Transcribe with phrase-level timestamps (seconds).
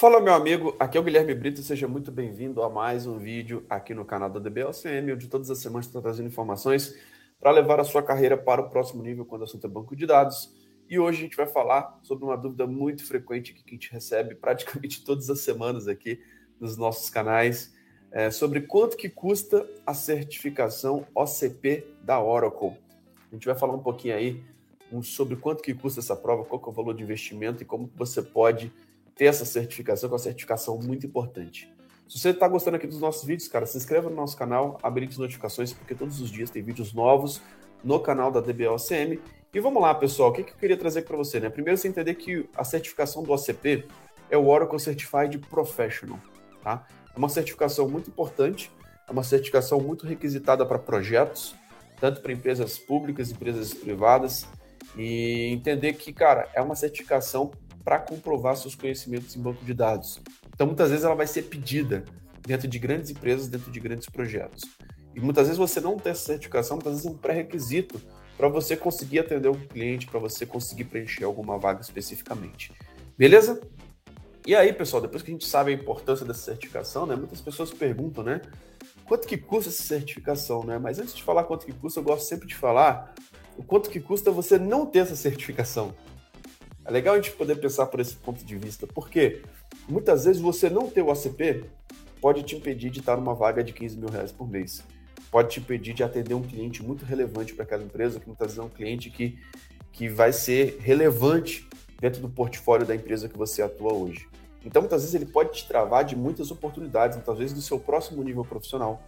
[0.00, 0.74] Fala, meu amigo.
[0.80, 1.60] Aqui é o Guilherme Brito.
[1.60, 5.58] Seja muito bem-vindo a mais um vídeo aqui no canal da DBLCM, onde todas as
[5.58, 6.98] semanas estou trazendo informações
[7.38, 10.06] para levar a sua carreira para o próximo nível quando o assunto é banco de
[10.06, 10.54] dados.
[10.88, 14.34] E hoje a gente vai falar sobre uma dúvida muito frequente que a gente recebe
[14.34, 16.18] praticamente todas as semanas aqui
[16.58, 17.70] nos nossos canais,
[18.10, 22.72] é sobre quanto que custa a certificação OCP da Oracle.
[23.30, 24.42] A gente vai falar um pouquinho aí
[25.02, 28.22] sobre quanto que custa essa prova, qual é o valor de investimento e como você
[28.22, 28.72] pode
[29.20, 31.70] ter essa certificação, que é uma certificação muito importante.
[32.08, 35.12] Se você está gostando aqui dos nossos vídeos, cara, se inscreva no nosso canal, habilite
[35.12, 37.42] as notificações, porque todos os dias tem vídeos novos
[37.84, 39.20] no canal da DBOCM.
[39.52, 41.38] E vamos lá, pessoal, o que, que eu queria trazer para você?
[41.38, 41.50] Né?
[41.50, 43.86] Primeiro, você entender que a certificação do OCP
[44.30, 46.18] é o Oracle Certified Professional.
[46.62, 46.86] Tá?
[47.14, 48.72] É uma certificação muito importante,
[49.06, 51.54] é uma certificação muito requisitada para projetos,
[52.00, 54.48] tanto para empresas públicas, empresas privadas,
[54.96, 57.50] e entender que, cara, é uma certificação
[57.84, 60.20] para comprovar seus conhecimentos em banco de dados.
[60.54, 62.04] Então, muitas vezes ela vai ser pedida
[62.46, 64.64] dentro de grandes empresas, dentro de grandes projetos.
[65.14, 68.00] E muitas vezes você não tem essa certificação, muitas vezes é um pré-requisito
[68.36, 72.72] para você conseguir atender um cliente, para você conseguir preencher alguma vaga especificamente.
[73.18, 73.60] Beleza?
[74.46, 77.70] E aí, pessoal, depois que a gente sabe a importância dessa certificação, né, muitas pessoas
[77.70, 78.40] perguntam, né,
[79.04, 80.78] quanto que custa essa certificação, né?
[80.78, 83.12] Mas antes de falar quanto que custa, eu gosto sempre de falar
[83.58, 85.94] o quanto que custa você não ter essa certificação.
[86.90, 89.42] É legal a gente poder pensar por esse ponto de vista, porque
[89.88, 91.62] muitas vezes você não ter o ACP
[92.20, 94.82] pode te impedir de estar numa vaga de 15 mil reais por mês.
[95.30, 98.58] Pode te impedir de atender um cliente muito relevante para aquela empresa, que muitas vezes
[98.58, 99.38] é um cliente que,
[99.92, 101.64] que vai ser relevante
[102.00, 104.28] dentro do portfólio da empresa que você atua hoje.
[104.64, 108.20] Então, muitas vezes, ele pode te travar de muitas oportunidades, muitas vezes do seu próximo
[108.24, 109.00] nível profissional.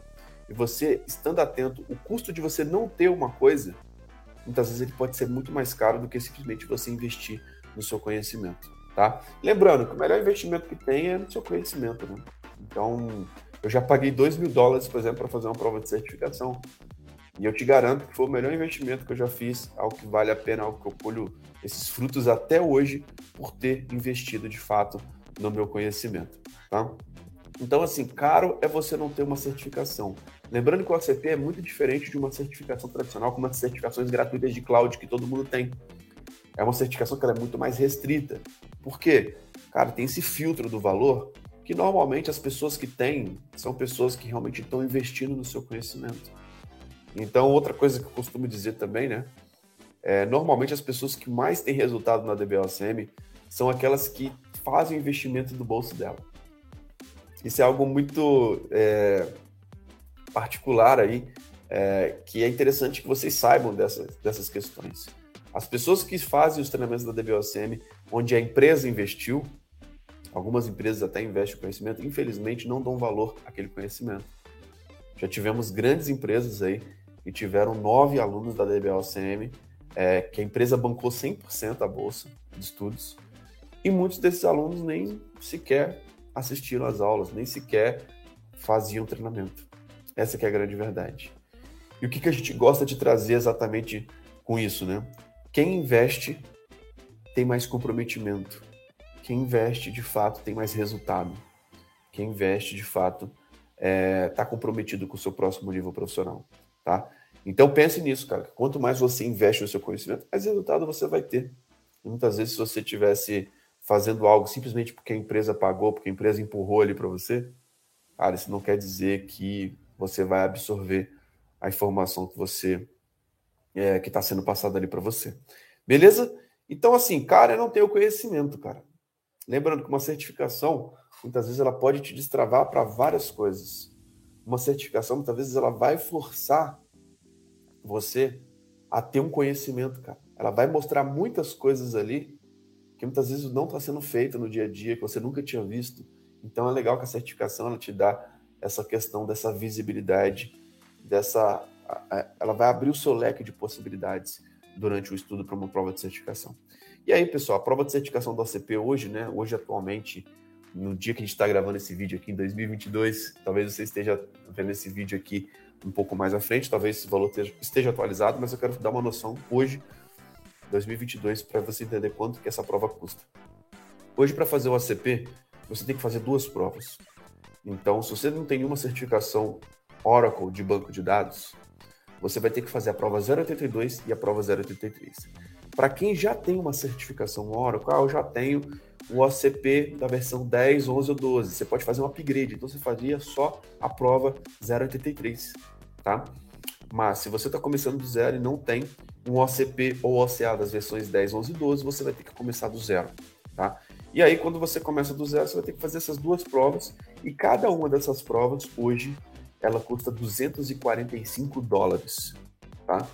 [0.49, 3.75] E você, estando atento, o custo de você não ter uma coisa,
[4.47, 7.43] muitas vezes ele pode ser muito mais caro do que simplesmente você investir
[7.75, 9.21] no seu conhecimento, tá?
[9.43, 12.23] Lembrando que o melhor investimento que tem é no seu conhecimento, né?
[12.61, 13.27] Então,
[13.63, 16.61] eu já paguei 2 mil dólares, por exemplo, para fazer uma prova de certificação.
[17.39, 20.07] E eu te garanto que foi o melhor investimento que eu já fiz, algo que
[20.07, 21.33] vale a pena, algo que eu colho
[21.65, 25.01] esses frutos até hoje por ter investido de fato
[25.41, 26.39] no meu conhecimento,
[26.71, 26.91] tá?
[27.61, 30.15] Então, assim, caro é você não ter uma certificação.
[30.51, 34.53] Lembrando que o ACP é muito diferente de uma certificação tradicional, como as certificações gratuitas
[34.53, 35.71] de cloud que todo mundo tem
[36.57, 38.41] é uma certificação que é muito mais restrita.
[38.83, 39.37] Por quê?
[39.73, 41.33] Cara, tem esse filtro do valor
[41.65, 46.31] que normalmente as pessoas que têm são pessoas que realmente estão investindo no seu conhecimento.
[47.15, 49.25] Então, outra coisa que eu costumo dizer também, né?
[50.03, 53.09] É, normalmente as pessoas que mais têm resultado na DBOCM
[53.49, 54.33] são aquelas que
[54.65, 56.19] fazem o investimento do bolso dela.
[57.45, 59.29] Isso é algo muito é,
[60.33, 61.29] particular aí,
[61.69, 65.07] é, que é interessante que vocês saibam dessas, dessas questões.
[65.53, 67.81] As pessoas que fazem os treinamentos da DBOCM,
[68.11, 69.43] onde a empresa investiu,
[70.33, 74.25] algumas empresas até investem o conhecimento, infelizmente não dão valor àquele conhecimento.
[75.17, 76.81] Já tivemos grandes empresas aí
[77.23, 79.51] que tiveram nove alunos da DBOCM,
[79.95, 83.17] é, que a empresa bancou 100% a bolsa de estudos,
[83.85, 86.03] e muitos desses alunos nem sequer
[86.35, 88.03] assistiram às aulas, nem sequer
[88.55, 89.67] faziam treinamento.
[90.17, 91.33] Essa que é a grande verdade.
[92.01, 94.07] E o que, que a gente gosta de trazer exatamente
[94.45, 95.05] com isso, né?
[95.53, 96.43] Quem investe
[97.35, 98.63] tem mais comprometimento.
[99.23, 101.31] Quem investe, de fato, tem mais resultado.
[102.11, 106.49] Quem investe, de fato, está é, tá comprometido com o seu próximo nível profissional,
[106.83, 107.07] tá?
[107.45, 108.45] Então pense nisso, cara.
[108.55, 111.53] Quanto mais você investe no seu conhecimento, mais resultado você vai ter.
[112.03, 113.47] E muitas vezes, se você tivesse
[113.79, 117.53] fazendo algo simplesmente porque a empresa pagou, porque a empresa empurrou ali para você,
[118.17, 121.13] cara, isso não quer dizer que você vai absorver
[121.61, 122.89] a informação que você
[123.75, 125.39] é, que está sendo passado ali para você.
[125.87, 126.33] Beleza?
[126.69, 128.83] Então, assim, cara, eu não tenho conhecimento, cara.
[129.49, 133.95] Lembrando que uma certificação, muitas vezes, ela pode te destravar para várias coisas.
[134.47, 136.81] Uma certificação, muitas vezes, ela vai forçar
[137.85, 138.41] você
[138.91, 140.19] a ter um conhecimento, cara.
[140.37, 142.39] Ela vai mostrar muitas coisas ali
[142.99, 145.63] que muitas vezes não está sendo feita no dia a dia, que você nunca tinha
[145.65, 146.07] visto.
[146.45, 150.55] Então é legal que a certificação ela te dá essa questão dessa visibilidade,
[151.03, 151.67] dessa
[152.39, 154.43] ela vai abrir o seu leque de possibilidades
[154.77, 156.57] durante o estudo para uma prova de certificação.
[157.07, 159.29] E aí, pessoal, a prova de certificação do ACP hoje, né?
[159.29, 160.25] Hoje, atualmente,
[160.75, 164.23] no dia que a gente está gravando esse vídeo aqui, em 2022, talvez você esteja
[164.51, 165.51] vendo esse vídeo aqui
[165.85, 167.31] um pouco mais à frente, talvez esse valor
[167.61, 169.83] esteja atualizado, mas eu quero dar uma noção hoje,
[170.71, 173.23] 2022, para você entender quanto que essa prova custa.
[174.17, 175.29] Hoje, para fazer o ACP,
[175.69, 176.97] você tem que fazer duas provas.
[177.65, 179.59] Então, se você não tem nenhuma certificação
[180.05, 181.53] Oracle de banco de dados,
[182.23, 185.17] você vai ter que fazer a prova 082 e a prova 083.
[185.75, 188.61] Para quem já tem uma certificação Oracle, ah, eu já tenho
[189.11, 191.55] o OCP da versão 10, 11 ou 12.
[191.55, 195.53] Você pode fazer um upgrade, então você fazia só a prova 083,
[196.05, 196.25] tá?
[196.93, 198.85] Mas se você está começando do zero e não tem
[199.29, 202.69] um OCP ou OCA das versões 10, 11 e 12, você vai ter que começar
[202.69, 203.09] do zero,
[203.57, 203.81] tá?
[204.15, 206.95] E aí, quando você começa do zero, você vai ter que fazer essas duas provas,
[207.25, 209.17] e cada uma dessas provas, hoje,
[209.63, 212.35] ela custa 245 dólares,
[212.87, 213.07] tá?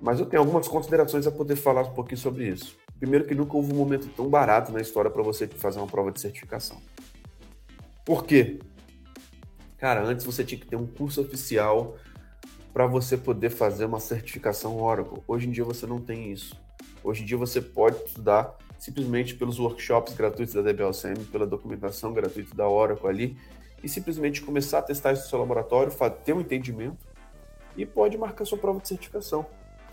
[0.00, 2.76] Mas eu tenho algumas considerações a poder falar um pouquinho sobre isso.
[2.98, 6.12] Primeiro que nunca houve um momento tão barato na história para você fazer uma prova
[6.12, 6.80] de certificação.
[8.04, 8.60] Por quê?
[9.78, 11.96] Cara, antes você tinha que ter um curso oficial
[12.72, 15.22] para você poder fazer uma certificação Oracle.
[15.26, 16.54] Hoje em dia você não tem isso.
[17.02, 22.54] Hoje em dia você pode estudar simplesmente pelos workshops gratuitos da DBLCM, pela documentação gratuita
[22.54, 23.36] da Oracle ali,
[23.86, 25.92] e simplesmente começar a testar isso no seu laboratório,
[26.24, 27.06] ter um entendimento
[27.76, 29.46] e pode marcar sua prova de certificação.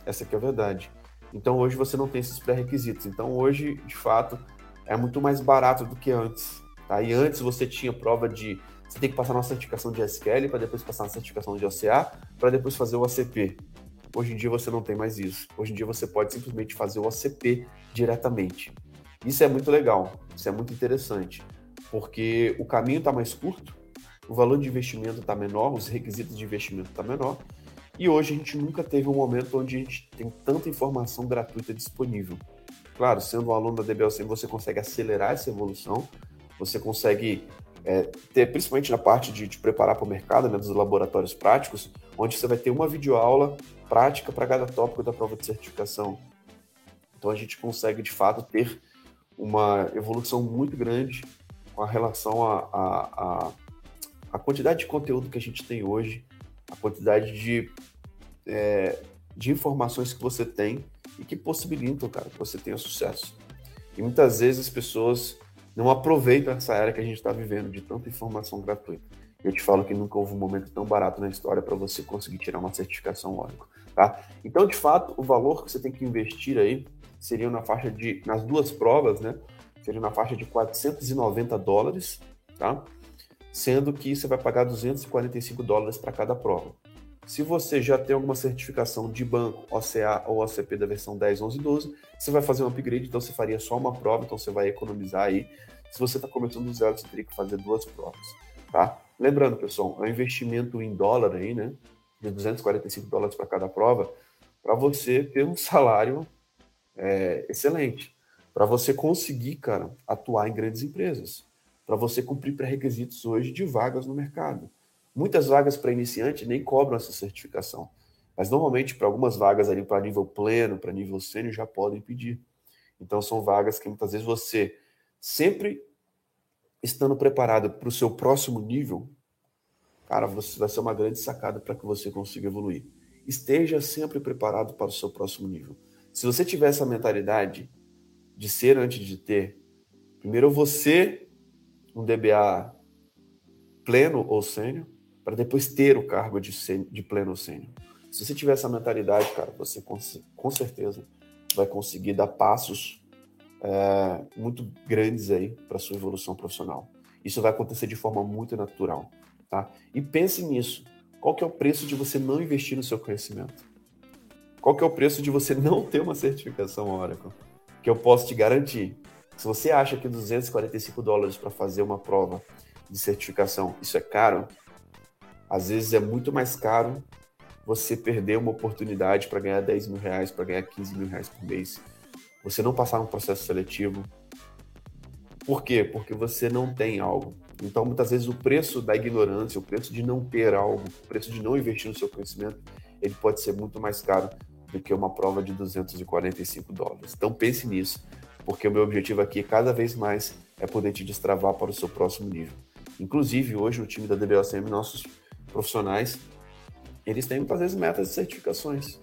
[0.04, 0.90] Essa é a verdade.
[1.32, 3.06] Então hoje você não tem esses pré-requisitos.
[3.06, 4.40] Então hoje, de fato,
[4.88, 6.60] é muito mais barato do que antes.
[6.88, 7.04] Tá?
[7.04, 8.60] E antes você tinha prova de
[8.90, 12.12] você tem que passar uma certificação de SQL para depois passar uma certificação de OCA
[12.40, 13.58] para depois fazer o ACP.
[14.16, 15.48] Hoje em dia você não tem mais isso.
[15.56, 18.74] Hoje em dia você pode simplesmente fazer o ACP diretamente.
[19.24, 21.44] Isso é muito legal, isso é muito interessante,
[21.90, 23.83] porque o caminho está mais curto,
[24.28, 27.38] o valor de investimento está menor, os requisitos de investimento estão tá menor,
[27.98, 31.74] e hoje a gente nunca teve um momento onde a gente tem tanta informação gratuita
[31.74, 32.38] disponível.
[32.98, 36.08] Claro, sendo um aluno da DBLCM, você consegue acelerar essa evolução,
[36.58, 37.48] você consegue
[37.86, 38.04] é,
[38.34, 42.38] ter, principalmente na parte de te preparar para o mercado, né, dos laboratórios práticos, onde
[42.38, 43.58] você vai ter uma videoaula
[43.90, 46.18] prática para cada tópico da prova de certificação.
[47.18, 48.82] Então a gente consegue, de fato, ter
[49.38, 51.24] uma evolução muito grande
[51.76, 53.52] com relação à a, a,
[54.34, 56.26] a, quantidade de conteúdo que a gente tem hoje,
[56.72, 57.70] a quantidade de,
[58.46, 59.00] é,
[59.38, 60.84] de informações que você tem
[61.20, 63.38] e que possibilitam, cara, que você tenha sucesso.
[63.98, 65.38] E muitas vezes as pessoas
[65.76, 69.04] não aproveitam essa era que a gente está vivendo de tanta informação gratuita.
[69.44, 72.38] Eu te falo que nunca houve um momento tão barato na história para você conseguir
[72.38, 74.24] tirar uma certificação Oracle, tá?
[74.44, 76.86] Então, de fato, o valor que você tem que investir aí
[77.20, 79.36] seria na faixa de, nas duas provas, né?
[79.82, 82.22] Seria na faixa de 490 dólares,
[82.58, 82.84] tá?
[83.54, 86.72] Sendo que você vai pagar 245 dólares para cada prova.
[87.28, 91.58] Se você já tem alguma certificação de banco, OCA ou OCP da versão 10, 11
[91.60, 94.50] e 12, você vai fazer um upgrade, então você faria só uma prova, então você
[94.50, 95.48] vai economizar aí.
[95.92, 98.26] Se você está começando do zero, você teria que fazer duas provas,
[98.72, 99.00] tá?
[99.20, 101.74] Lembrando, pessoal, é um investimento em dólar aí, né?
[102.20, 104.12] De 245 dólares para cada prova,
[104.64, 106.26] para você ter um salário
[106.98, 108.16] é, excelente.
[108.52, 111.46] Para você conseguir, cara, atuar em grandes empresas.
[111.86, 114.70] Para você cumprir pré-requisitos hoje de vagas no mercado.
[115.14, 117.90] Muitas vagas para iniciante nem cobram essa certificação.
[118.36, 122.42] Mas normalmente, para algumas vagas ali para nível pleno, para nível sênior, já podem pedir.
[123.00, 124.76] Então, são vagas que muitas vezes você,
[125.20, 125.84] sempre
[126.82, 129.10] estando preparado para o seu próximo nível,
[130.08, 132.86] cara, você vai ser uma grande sacada para que você consiga evoluir.
[133.28, 135.78] Esteja sempre preparado para o seu próximo nível.
[136.12, 137.70] Se você tiver essa mentalidade
[138.36, 139.62] de ser antes de ter,
[140.20, 141.23] primeiro você
[141.96, 142.74] um DBA
[143.86, 144.86] pleno ou sênior,
[145.24, 146.52] para depois ter o cargo de,
[146.92, 147.70] de pleno ou sênior.
[148.12, 149.98] Se você tiver essa mentalidade, cara, você com,
[150.36, 151.08] com certeza
[151.56, 153.04] vai conseguir dar passos
[153.62, 156.90] é, muito grandes aí para sua evolução profissional.
[157.24, 159.10] Isso vai acontecer de forma muito natural,
[159.50, 159.72] tá?
[159.94, 160.84] E pense nisso.
[161.22, 163.64] Qual que é o preço de você não investir no seu conhecimento?
[164.62, 167.32] Qual que é o preço de você não ter uma certificação Oracle?
[167.82, 168.98] Que eu posso te garantir.
[169.38, 172.42] Se você acha que 245 dólares para fazer uma prova
[172.90, 174.48] de certificação, isso é caro,
[175.50, 177.04] às vezes é muito mais caro
[177.66, 181.44] você perder uma oportunidade para ganhar 10 mil reais, para ganhar 15 mil reais por
[181.46, 181.80] mês.
[182.44, 184.04] Você não passar um processo seletivo.
[185.46, 185.84] Por quê?
[185.84, 187.36] Porque você não tem algo.
[187.62, 191.32] Então, muitas vezes, o preço da ignorância, o preço de não ter algo, o preço
[191.32, 192.60] de não investir no seu conhecimento,
[193.02, 194.30] ele pode ser muito mais caro
[194.72, 197.14] do que uma prova de 245 dólares.
[197.16, 198.04] Então, pense nisso,
[198.46, 201.90] porque o meu objetivo aqui, cada vez mais, é poder te destravar para o seu
[201.90, 202.54] próximo nível.
[203.00, 205.04] Inclusive, hoje, no time da DBLCM, nossos
[205.52, 206.20] profissionais
[207.06, 209.00] eles têm muitas vezes metas de certificações.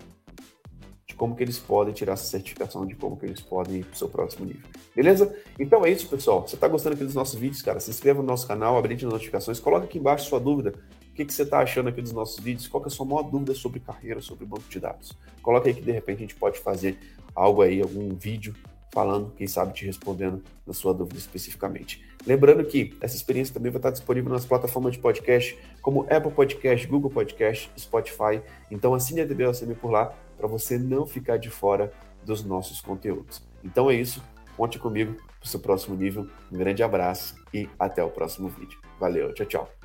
[1.06, 3.94] De como que eles podem tirar essa certificação, de como que eles podem ir para
[3.94, 4.62] o seu próximo nível.
[4.94, 5.36] Beleza?
[5.58, 6.46] Então é isso, pessoal.
[6.46, 9.12] Você está gostando aqui dos nossos vídeos, cara, se inscreva no nosso canal, habilite as
[9.12, 10.74] notificações, coloca aqui embaixo sua dúvida.
[11.10, 12.68] O que, que você está achando aqui dos nossos vídeos?
[12.68, 15.12] Qual é a sua maior dúvida sobre carreira, sobre banco de dados?
[15.42, 16.98] Coloca aí que de repente a gente pode fazer
[17.34, 18.54] algo aí, algum vídeo
[18.90, 22.04] falando, quem sabe te respondendo na sua dúvida especificamente.
[22.26, 26.86] Lembrando que essa experiência também vai estar disponível nas plataformas de podcast, como Apple Podcast,
[26.86, 28.42] Google Podcast, Spotify.
[28.70, 31.92] Então assine a DBLCM por lá para você não ficar de fora
[32.24, 33.42] dos nossos conteúdos.
[33.64, 34.22] Então é isso,
[34.56, 36.26] conte comigo para o seu próximo nível.
[36.52, 38.78] Um grande abraço e até o próximo vídeo.
[38.98, 39.79] Valeu, tchau, tchau.